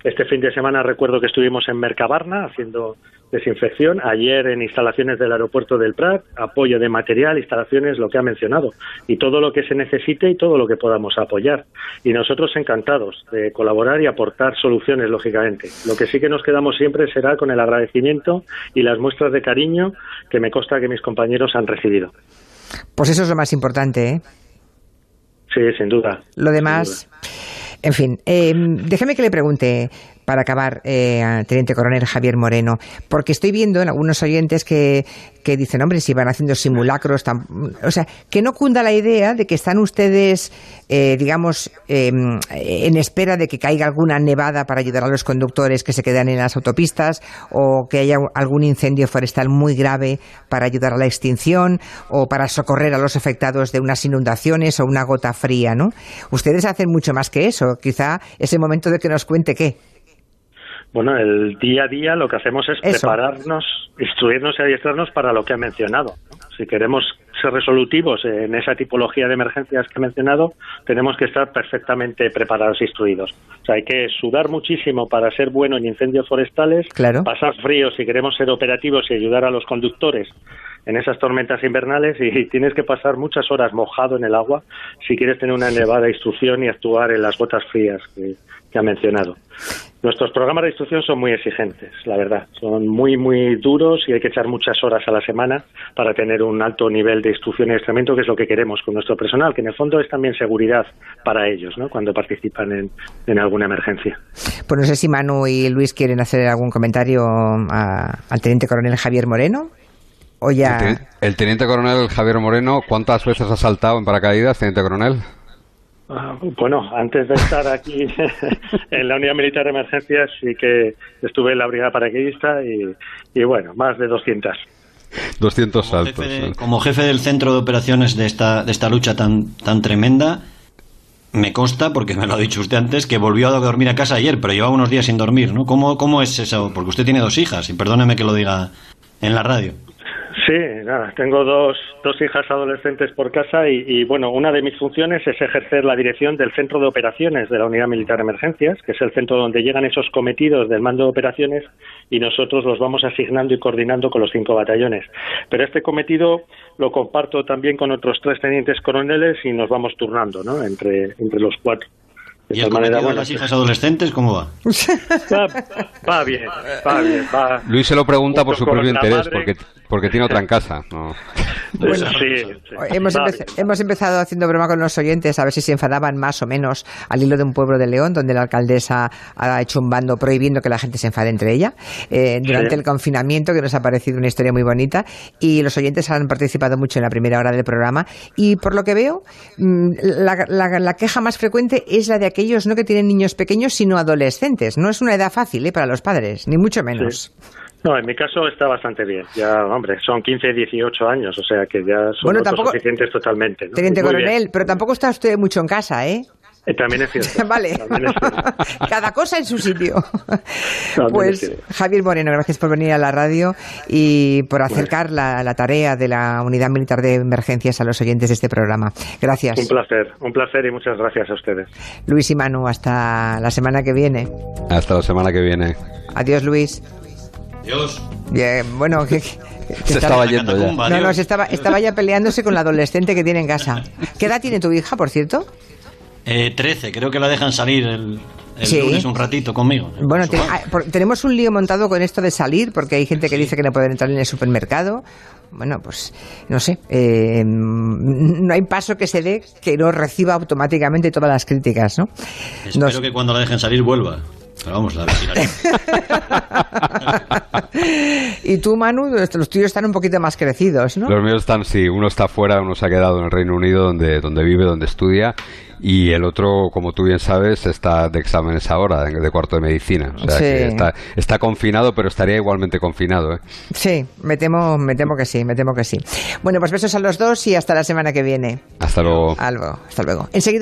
Este 0.02 0.25
fin 0.25 0.41
de 0.41 0.52
semana 0.52 0.83
recuerdo 0.83 1.21
que 1.21 1.26
estuvimos 1.26 1.64
en 1.69 1.79
Mercabarna 1.79 2.47
haciendo 2.47 2.97
desinfección. 3.33 3.99
Ayer 4.05 4.47
en 4.47 4.62
instalaciones 4.62 5.19
del 5.19 5.33
aeropuerto 5.33 5.79
del 5.79 5.95
Prat, 5.95 6.23
apoyo 6.37 6.79
de 6.79 6.89
material, 6.89 7.39
instalaciones, 7.39 7.99
lo 7.99 8.09
que 8.09 8.19
ha 8.19 8.23
mencionado. 8.23 8.71
Y 9.09 9.17
todo 9.17 9.41
lo 9.41 9.53
que 9.53 9.65
se 9.65 9.75
necesite 9.75 10.31
y 10.31 10.37
todo 10.37 10.57
lo 10.59 10.69
que 10.69 10.77
podamos 10.77 11.15
apoyar. 11.19 11.65
Y 12.05 12.12
nosotros 12.12 12.53
encantados 12.55 13.25
de 13.33 13.51
colaborar 13.51 14.01
y 14.01 14.07
aportar 14.07 14.55
soluciones, 14.61 15.09
lógicamente. 15.09 15.69
Lo 15.87 15.97
que 15.97 16.07
sí 16.07 16.21
que 16.21 16.29
nos 16.29 16.43
quedamos 16.43 16.77
siempre 16.77 17.11
será 17.12 17.37
con 17.37 17.51
el 17.51 17.59
agradecimiento 17.59 18.45
y 18.75 18.83
las 18.83 18.99
muestras 18.99 19.33
de 19.33 19.41
cariño 19.41 19.93
que 20.31 20.39
me 20.39 20.51
consta 20.51 20.79
que 20.79 20.89
mis 20.89 21.01
compañeros 21.01 21.53
han 21.55 21.67
recibido. 21.67 22.12
Pues 22.95 23.11
eso 23.11 23.23
es 23.23 23.29
lo 23.29 23.37
más 23.37 23.53
importante, 23.53 24.09
¿eh? 24.09 24.21
Sí, 25.55 25.61
sin 25.77 25.89
duda. 25.89 26.21
Lo 26.37 26.51
demás, 26.51 27.11
en 27.83 27.93
fin, 27.93 28.19
eh, 28.25 28.55
déjeme 28.55 29.15
que 29.15 29.23
le 29.23 29.31
pregunte, 29.31 29.91
para 30.25 30.43
acabar, 30.43 30.81
eh, 30.85 31.45
Teniente 31.47 31.75
Coronel 31.75 32.07
Javier 32.07 32.37
Moreno, 32.37 32.79
porque 33.09 33.33
estoy 33.33 33.52
viendo 33.52 33.83
en 33.83 33.88
algunos 33.88 34.23
oyentes 34.23 34.64
que, 34.64 35.05
que 35.43 35.57
dicen, 35.57 35.83
hombre, 35.83 36.00
si 36.00 36.14
van 36.14 36.29
haciendo 36.29 36.55
simulacros, 36.55 37.25
o 37.83 37.91
sea, 37.91 38.07
que 38.31 38.43
no 38.43 38.52
cunda 38.52 38.83
la 38.83 38.93
idea 38.93 39.35
de 39.35 39.47
que 39.47 39.55
están 39.55 39.79
ustedes, 39.79 40.52
eh, 40.88 41.17
digamos, 41.19 41.71
em, 41.88 42.38
en 42.50 42.97
espera 42.97 43.37
de 43.37 43.49
que 43.49 43.59
caiga 43.59 43.87
alguna 43.87 44.19
nevada 44.19 44.64
para 44.64 44.81
ayudar 44.81 45.05
a 45.05 45.09
los 45.09 45.25
conductores 45.25 45.85
que 45.85 45.93
se 45.93 46.02
quedan 46.02 46.29
en 46.29 46.38
las 46.38 46.57
autopistas 46.57 47.21
o 47.50 47.87
que 47.88 47.99
haya 47.99 48.17
algún 48.35 48.62
incendio 48.62 49.09
forestal 49.09 49.49
muy 49.49 49.75
grave 49.75 50.21
para 50.49 50.67
ayudar 50.67 50.93
a 50.93 50.97
la 50.97 51.07
extinción 51.07 51.81
o 52.09 52.26
para 52.26 52.49
socorrer 52.49 52.95
a 52.95 52.99
los 52.99 53.17
afectados 53.17 53.73
de 53.73 53.81
unas 53.81 54.05
inundaciones 54.05 54.79
o 54.81 54.85
una 54.85 55.02
gota 55.02 55.33
fría, 55.33 55.75
¿no? 55.75 55.91
Ustedes 56.31 56.64
hacen 56.64 56.88
mucho 56.88 57.12
más 57.12 57.31
que 57.31 57.47
eso. 57.47 57.76
Quizá 57.81 58.21
es 58.38 58.52
el 58.52 58.61
momento 58.61 58.91
de 58.91 58.99
que 58.99 59.09
nos 59.09 59.25
cuente 59.25 59.55
qué. 59.55 59.76
Bueno, 60.93 61.17
el 61.17 61.59
día 61.59 61.85
a 61.85 61.89
día 61.89 62.15
lo 62.15 62.29
que 62.29 62.37
hacemos 62.37 62.69
es 62.69 62.81
prepararnos, 62.81 63.65
instruirnos 63.99 64.59
y 64.59 64.63
adiestrarnos 64.63 65.11
para 65.11 65.33
lo 65.33 65.43
que 65.43 65.55
ha 65.55 65.57
mencionado. 65.57 66.15
Si 66.57 66.67
queremos 66.67 67.05
ser 67.41 67.51
resolutivos 67.51 68.25
en 68.27 68.55
esa 68.55 68.75
tipología 68.75 69.27
de 69.27 69.35
emergencias 69.35 69.89
que 69.89 69.95
he 69.97 70.01
mencionado, 70.01 70.53
tenemos 70.85 71.17
que 71.17 71.25
estar 71.25 71.51
perfectamente 71.51 72.31
preparados 72.31 72.81
e 72.83 72.85
instruidos. 72.85 73.35
O 73.63 73.65
sea, 73.65 73.77
hay 73.77 73.85
que 73.85 74.09
sudar 74.21 74.49
muchísimo 74.49 75.09
para 75.09 75.31
ser 75.31 75.49
bueno 75.49 75.79
en 75.79 75.87
incendios 75.87 76.29
forestales, 76.29 76.87
pasar 77.25 77.55
frío 77.63 77.91
si 77.93 78.05
queremos 78.05 78.37
ser 78.37 78.51
operativos 78.51 79.11
y 79.11 79.15
ayudar 79.15 79.45
a 79.47 79.51
los 79.51 79.65
conductores 79.65 80.29
en 80.85 80.97
esas 80.97 81.19
tormentas 81.19 81.63
invernales 81.65 82.17
y 82.21 82.45
tienes 82.51 82.75
que 82.75 82.85
pasar 82.85 83.17
muchas 83.17 83.51
horas 83.51 83.73
mojado 83.73 84.17
en 84.17 84.25
el 84.25 84.35
agua 84.35 84.63
si 85.07 85.17
quieres 85.17 85.39
tener 85.39 85.55
una 85.55 85.69
elevada 85.69 86.09
instrucción 86.09 86.63
y 86.65 86.69
actuar 86.69 87.13
en 87.13 87.23
las 87.23 87.39
gotas 87.39 87.65
frías 87.71 88.03
que, 88.15 88.35
que 88.73 88.79
ha 88.79 88.83
mencionado. 88.83 89.37
Nuestros 90.02 90.33
programas 90.33 90.62
de 90.62 90.71
instrucción 90.71 91.00
son 91.02 91.21
muy 91.21 91.31
exigentes, 91.31 91.93
la 92.07 92.17
verdad. 92.17 92.49
Son 92.59 92.88
muy, 92.88 93.17
muy 93.17 93.55
duros 93.61 94.00
y 94.09 94.12
hay 94.12 94.21
que 94.21 94.29
echar 94.29 94.49
muchas 94.49 94.83
horas 94.83 95.00
a 95.07 95.12
la 95.12 95.21
semana 95.21 95.62
para 95.95 96.12
tener 96.12 96.43
un 96.43 96.61
alto 96.61 96.91
nivel 96.91 97.23
de 97.23 97.31
instrucción 97.31 97.69
y 97.69 97.71
adiestramiento, 97.71 98.17
que 98.17 98.23
es 98.23 98.26
lo 98.26 98.35
que 98.35 98.49
queremos 98.49 98.81
con 98.85 98.95
nuestro 98.95 99.14
personal, 99.14 99.55
que 99.55 99.61
en 99.61 99.69
el 99.69 99.75
fondo 99.75 100.00
es 100.00 100.09
también 100.09 100.35
seguridad 100.35 100.85
para 101.25 101.49
ellos, 101.49 101.75
¿no? 101.79 101.88
Cuando 101.88 102.12
participan 102.12 102.73
en, 102.73 102.91
en 103.29 103.38
alguna 103.38 103.67
emergencia. 103.67 104.19
Pues 104.67 104.81
no 104.81 104.85
sé 104.85 104.97
si 104.97 105.09
Manu 105.09 105.47
y 105.47 105.69
Luis 105.69 105.95
quieren 105.95 106.21
hacer 106.21 106.49
algún 106.49 106.71
comentario 106.71 107.23
al 107.23 108.40
teniente 108.42 108.66
coronel 108.66 108.97
Javier 108.97 109.29
Moreno. 109.29 109.68
O 110.40 110.51
ya... 110.51 110.79
el, 110.79 110.97
el 111.20 111.37
teniente 111.37 111.64
coronel 111.64 112.09
Javier 112.09 112.40
Moreno, 112.40 112.81
¿cuántas 112.88 113.25
veces 113.25 113.49
ha 113.49 113.57
saltado 113.57 113.99
en 113.99 114.05
paracaídas, 114.05 114.59
teniente 114.59 114.83
coronel? 114.83 115.18
Ah, 116.14 116.37
bueno, 116.59 116.90
antes 116.94 117.29
de 117.29 117.35
estar 117.35 117.66
aquí 117.66 118.07
en 118.90 119.09
la 119.09 119.16
Unidad 119.16 119.35
Militar 119.35 119.64
de 119.64 119.70
Emergencias 119.70 120.31
sí 120.40 120.55
que 120.59 120.94
estuve 121.22 121.53
en 121.53 121.59
la 121.59 121.66
Brigada 121.66 121.90
Paracaidista 121.90 122.61
y, 122.62 123.44
bueno, 123.44 123.72
más 123.75 123.98
de 123.98 124.09
200. 124.09 124.57
200 125.40 125.87
saltos. 125.87 126.27
Como 126.57 126.81
jefe 126.81 127.03
del 127.03 127.18
centro 127.18 127.53
de 127.53 127.59
operaciones 127.59 128.16
de 128.16 128.27
esta, 128.27 128.64
de 128.64 128.72
esta 128.72 128.88
lucha 128.88 129.16
tan, 129.16 129.55
tan 129.57 129.83
tremenda, 129.83 130.42
me 131.33 131.53
consta, 131.53 131.92
porque 131.92 132.14
me 132.14 132.27
lo 132.27 132.35
ha 132.35 132.38
dicho 132.38 132.61
usted 132.61 132.77
antes, 132.77 133.07
que 133.07 133.18
volvió 133.18 133.48
a 133.48 133.53
dormir 133.53 133.88
a 133.88 133.94
casa 133.94 134.16
ayer, 134.16 134.40
pero 134.40 134.53
llevaba 134.53 134.75
unos 134.75 134.90
días 134.90 135.07
sin 135.07 135.16
dormir, 135.16 135.53
¿no? 135.53 135.64
¿Cómo, 135.64 135.96
cómo 135.96 136.22
es 136.22 136.38
eso? 136.38 136.72
Porque 136.75 136.90
usted 136.90 137.05
tiene 137.05 137.20
dos 137.20 137.38
hijas, 137.38 137.68
y 137.70 137.75
perdóneme 137.75 138.16
que 138.16 138.25
lo 138.25 138.35
diga 138.35 138.70
en 139.20 139.35
la 139.35 139.42
radio. 139.42 139.72
Sí, 140.46 140.59
nada, 140.85 141.12
tengo 141.16 141.44
dos, 141.44 141.76
dos 142.02 142.20
hijas 142.20 142.50
adolescentes 142.50 143.12
por 143.12 143.31
casa 143.31 143.68
y, 143.68 144.02
bueno, 144.05 144.31
una 144.31 144.50
de 144.50 144.62
mis 144.62 144.76
funciones 144.76 145.24
es 145.24 145.40
ejercer 145.40 145.85
la 145.85 145.94
dirección 145.94 146.37
del 146.37 146.52
centro 146.52 146.81
de 146.81 146.87
operaciones 146.87 147.48
de 147.48 147.59
la 147.59 147.66
Unidad 147.66 147.87
Militar 147.87 148.16
de 148.16 148.22
Emergencias, 148.22 148.81
que 148.83 148.92
es 148.92 149.00
el 149.00 149.12
centro 149.12 149.37
donde 149.37 149.62
llegan 149.62 149.85
esos 149.85 150.09
cometidos 150.11 150.68
del 150.68 150.81
mando 150.81 151.05
de 151.05 151.11
operaciones 151.11 151.64
y 152.11 152.18
nosotros 152.18 152.64
los 152.64 152.81
vamos 152.81 153.05
asignando 153.05 153.55
y 153.55 153.61
coordinando 153.61 154.11
con 154.11 154.20
los 154.20 154.33
cinco 154.33 154.57
batallones. 154.57 155.05
Pero 155.48 155.64
este 155.64 155.81
cometido 155.81 156.42
lo 156.76 156.90
comparto 156.90 157.44
también 157.44 157.76
con 157.76 157.92
otros 157.92 158.18
tres 158.20 158.40
tenientes 158.40 158.81
coroneles 158.81 159.38
y 159.44 159.52
nos 159.52 159.68
vamos 159.68 159.94
turnando, 159.96 160.42
¿no? 160.42 160.64
Entre, 160.64 161.14
entre 161.18 161.38
los 161.38 161.55
cuatro. 161.62 161.88
¿Y 162.53 162.61
el 162.61 162.71
manera, 162.71 163.01
de 163.01 163.15
las 163.15 163.31
hijas 163.31 163.53
adolescentes 163.53 164.11
cómo 164.11 164.35
va? 164.35 164.49
va? 166.09 166.25
bien, 166.25 166.49
va 166.87 167.01
bien. 167.01 167.27
Va 167.35 167.62
Luis 167.67 167.87
se 167.87 167.95
lo 167.95 168.05
pregunta 168.05 168.45
por 168.45 168.57
su 168.57 168.65
propio 168.65 168.91
interés, 168.91 169.29
porque, 169.29 169.57
porque 169.88 170.09
tiene 170.11 170.27
otra 170.27 170.41
en 170.41 170.47
casa. 170.47 170.83
No. 170.91 171.15
Bueno, 171.79 172.07
sí, 172.19 172.43
Hemos, 172.91 173.15
hemos, 173.57 173.81
empezado 173.81 174.21
haciendo 174.21 174.47
broma 174.47 174.69
con 174.69 174.79
los 174.79 174.97
oyentes 174.99 175.39
a 175.39 175.45
ver 175.45 175.53
si 175.53 175.61
se 175.61 175.73
enfadaban 175.73 176.17
más 176.17 176.43
o 176.43 176.47
menos 176.47 176.85
al 177.09 177.23
hilo 177.23 177.37
de 177.37 177.43
un 177.43 177.53
pueblo 177.53 177.79
de 177.79 177.87
León, 177.87 178.13
donde 178.13 178.35
la 178.35 178.43
alcaldesa 178.43 179.11
ha 179.37 179.61
hecho 179.61 179.81
un 179.81 179.89
bando 179.89 180.17
prohibiendo 180.17 180.61
que 180.61 180.69
la 180.69 180.79
gente 180.79 180.99
se 180.99 181.09
enfade 181.09 181.31
entre 181.31 181.53
ella 181.53 181.75
eh, 182.11 182.41
durante 182.43 182.75
el 182.75 182.83
confinamiento, 182.83 183.53
que 183.53 183.63
nos 183.63 183.75
ha 183.75 183.81
parecido 183.81 184.19
una 184.19 184.29
historia 184.29 184.53
muy 184.53 184.63
bonita. 184.63 185.05
Y 185.41 185.63
los 185.63 185.77
oyentes 185.77 186.11
han 186.11 186.27
participado 186.27 186.77
mucho 186.77 186.99
en 186.99 187.05
la 187.05 187.11
primera 187.11 187.39
hora 187.39 187.53
del 187.53 187.65
programa. 187.65 188.07
Y 188.37 188.57
por 188.57 188.75
lo 188.75 188.85
que 188.85 188.95
veo, 188.95 189.23
mm, 189.59 189.91
la, 190.03 190.47
la 190.79 190.95
queja 190.95 191.21
más 191.21 191.39
frecuente 191.39 191.85
es 191.87 192.09
la 192.09 192.19
de 192.19 192.27
aquellos 192.27 192.67
no 192.67 192.75
que 192.75 192.85
tienen 192.85 193.07
niños 193.07 193.35
pequeños, 193.35 193.75
sino 193.75 193.99
adolescentes. 193.99 194.79
No 194.79 194.91
es 194.91 195.01
una 195.01 195.15
edad 195.15 195.33
fácil 195.33 195.67
¿eh? 195.67 195.73
para 195.73 195.87
los 195.87 196.03
padres, 196.03 196.47
ni 196.49 196.57
mucho 196.57 196.83
menos. 196.83 197.33
No, 197.85 197.99
en 197.99 198.07
mi 198.07 198.14
caso 198.14 198.47
está 198.47 198.66
bastante 198.66 199.05
bien. 199.05 199.25
Ya, 199.35 199.66
hombre, 199.66 199.99
son 200.05 200.23
15, 200.23 200.53
18 200.53 201.09
años, 201.09 201.37
o 201.38 201.42
sea 201.42 201.66
que 201.66 201.81
ya 201.85 202.12
son 202.12 202.33
bueno, 202.33 202.45
suficientes 202.45 203.11
totalmente. 203.11 203.68
Teniente 203.68 204.03
Coronel, 204.03 204.51
pero 204.53 204.64
tampoco 204.64 204.92
está 204.92 205.11
usted 205.11 205.37
mucho 205.37 205.61
en 205.61 205.66
casa, 205.66 206.07
¿eh? 206.07 206.23
eh 206.64 206.75
también 206.75 207.03
es 207.03 207.11
cierto. 207.11 207.45
vale. 207.49 207.71
Cada 208.88 209.11
cosa 209.11 209.38
en 209.38 209.45
su 209.45 209.59
sitio. 209.59 209.97
pues 211.12 211.53
Javier 211.75 212.05
Moreno, 212.05 212.31
gracias 212.31 212.59
por 212.59 212.71
venir 212.71 212.92
a 212.92 212.99
la 212.99 213.11
radio 213.11 213.53
y 213.88 214.45
por 214.45 214.62
acercar 214.62 215.11
la, 215.11 215.42
la, 215.42 215.55
tarea 215.55 215.97
de 215.97 216.07
la 216.07 216.40
Unidad 216.45 216.71
Militar 216.71 217.01
de 217.03 217.16
Emergencias 217.16 217.81
a 217.81 217.85
los 217.85 218.01
oyentes 218.01 218.29
de 218.29 218.35
este 218.35 218.49
programa. 218.49 218.92
Gracias. 219.21 219.59
Un 219.59 219.66
placer, 219.66 220.12
un 220.21 220.33
placer 220.33 220.66
y 220.66 220.71
muchas 220.71 220.97
gracias 220.97 221.31
a 221.31 221.35
ustedes. 221.35 221.68
Luis 222.07 222.31
y 222.31 222.37
Manu, 222.37 222.68
hasta 222.68 223.40
la 223.40 223.51
semana 223.51 223.83
que 223.83 223.92
viene. 223.92 224.29
Hasta 224.71 224.95
la 224.95 225.03
semana 225.03 225.33
que 225.33 225.40
viene. 225.40 225.75
Adiós, 226.14 226.45
Luis. 226.45 226.81
Dios. 227.64 228.03
Bien, 228.31 228.79
bueno, 228.79 229.07
que, 229.07 229.20
se 229.20 229.94
estaba 229.94 230.27
yendo 230.27 230.57
ya. 230.57 230.72
No, 230.72 231.01
no, 231.01 231.14
se 231.14 231.20
estaba, 231.22 231.44
estaba 231.46 231.79
ya 231.81 231.94
peleándose 231.94 232.42
con 232.42 232.55
la 232.55 232.61
adolescente 232.61 233.14
que 233.14 233.22
tiene 233.25 233.40
en 233.40 233.46
casa. 233.46 233.83
¿Qué 234.18 234.27
edad 234.27 234.40
tiene 234.40 234.59
tu 234.61 234.72
hija, 234.72 234.96
por 234.96 235.11
cierto? 235.11 235.46
Eh, 236.25 236.53
13, 236.55 236.92
creo 236.92 237.11
que 237.11 237.18
la 237.18 237.29
dejan 237.29 237.53
salir 237.53 237.85
el, 237.85 238.20
el 238.59 238.81
lunes 238.81 239.05
un 239.05 239.14
ratito 239.14 239.53
conmigo. 239.53 239.92
Bueno, 240.01 240.25
ah, 240.51 240.61
tenemos 240.90 241.25
un 241.25 241.37
lío 241.37 241.51
montado 241.51 241.88
con 241.88 242.01
esto 242.03 242.20
de 242.22 242.31
salir, 242.31 242.72
porque 242.72 242.96
hay 242.96 243.07
gente 243.07 243.29
que 243.29 243.37
dice 243.37 243.57
que 243.57 243.62
no 243.62 243.72
pueden 243.72 243.92
entrar 243.92 244.11
en 244.11 244.18
el 244.18 244.27
supermercado. 244.27 245.03
bueno, 245.51 245.81
pues 245.83 246.14
no 246.48 246.61
sé, 246.61 246.79
eh, 246.88 247.42
no 247.44 248.55
hay 248.55 248.62
paso 248.62 248.96
que 248.96 249.07
se 249.07 249.20
dé 249.22 249.42
que 249.61 249.77
no 249.77 249.90
reciba 249.90 250.35
automáticamente 250.35 251.11
todas 251.11 251.29
las 251.29 251.44
críticas, 251.44 251.98
¿no? 251.98 252.09
Espero 252.64 252.87
Nos- 252.87 253.01
que 253.01 253.12
cuando 253.12 253.33
la 253.33 253.40
dejen 253.40 253.59
salir 253.59 253.83
vuelva. 253.83 254.20
Pero 254.64 254.77
vamos, 254.77 254.94
la 254.94 255.07
y 258.44 258.59
tú, 258.59 258.77
Manu, 258.77 259.09
los 259.11 259.48
tuyos 259.48 259.66
están 259.66 259.85
un 259.87 259.92
poquito 259.92 260.20
más 260.20 260.37
crecidos, 260.37 260.96
¿no? 260.96 261.09
Los 261.09 261.22
míos 261.22 261.38
están, 261.40 261.64
sí, 261.64 261.88
uno 261.88 262.07
está 262.07 262.29
fuera, 262.29 262.61
uno 262.61 262.75
se 262.75 262.87
ha 262.87 262.88
quedado 262.88 263.18
en 263.18 263.25
el 263.25 263.31
Reino 263.31 263.55
Unido 263.57 263.85
donde, 263.85 264.20
donde 264.20 264.44
vive, 264.44 264.64
donde 264.64 264.87
estudia, 264.87 265.35
y 265.81 266.12
el 266.12 266.22
otro, 266.25 266.68
como 266.72 266.92
tú 266.92 267.05
bien 267.05 267.18
sabes, 267.18 267.66
está 267.66 268.09
de 268.09 268.20
exámenes 268.20 268.70
ahora, 268.70 269.03
de, 269.05 269.18
de 269.18 269.31
cuarto 269.33 269.57
de 269.57 269.62
medicina. 269.62 270.12
O 270.14 270.18
sea 270.29 270.38
Sí. 270.38 270.44
que 270.44 270.66
está, 270.68 270.94
está 271.16 271.38
confinado, 271.40 271.92
pero 271.92 272.07
estaría 272.07 272.37
igualmente 272.37 272.79
confinado. 272.79 273.33
¿eh? 273.35 273.38
Sí, 273.75 274.07
me 274.22 274.37
temo, 274.37 274.79
me 274.79 274.94
temo 274.94 275.16
que 275.16 275.25
sí, 275.25 275.44
me 275.44 275.57
temo 275.57 275.75
que 275.75 275.83
sí. 275.83 275.98
Bueno, 276.44 276.61
pues 276.61 276.70
besos 276.70 276.94
a 276.94 277.01
los 277.01 277.18
dos 277.18 277.44
y 277.48 277.57
hasta 277.57 277.75
la 277.75 277.83
semana 277.83 278.12
que 278.12 278.22
viene. 278.22 278.61
Hasta 278.79 279.03
luego. 279.03 279.35
Algo, 279.38 279.81
hasta 279.88 280.05
luego. 280.05 280.29
Enseguida 280.33 280.61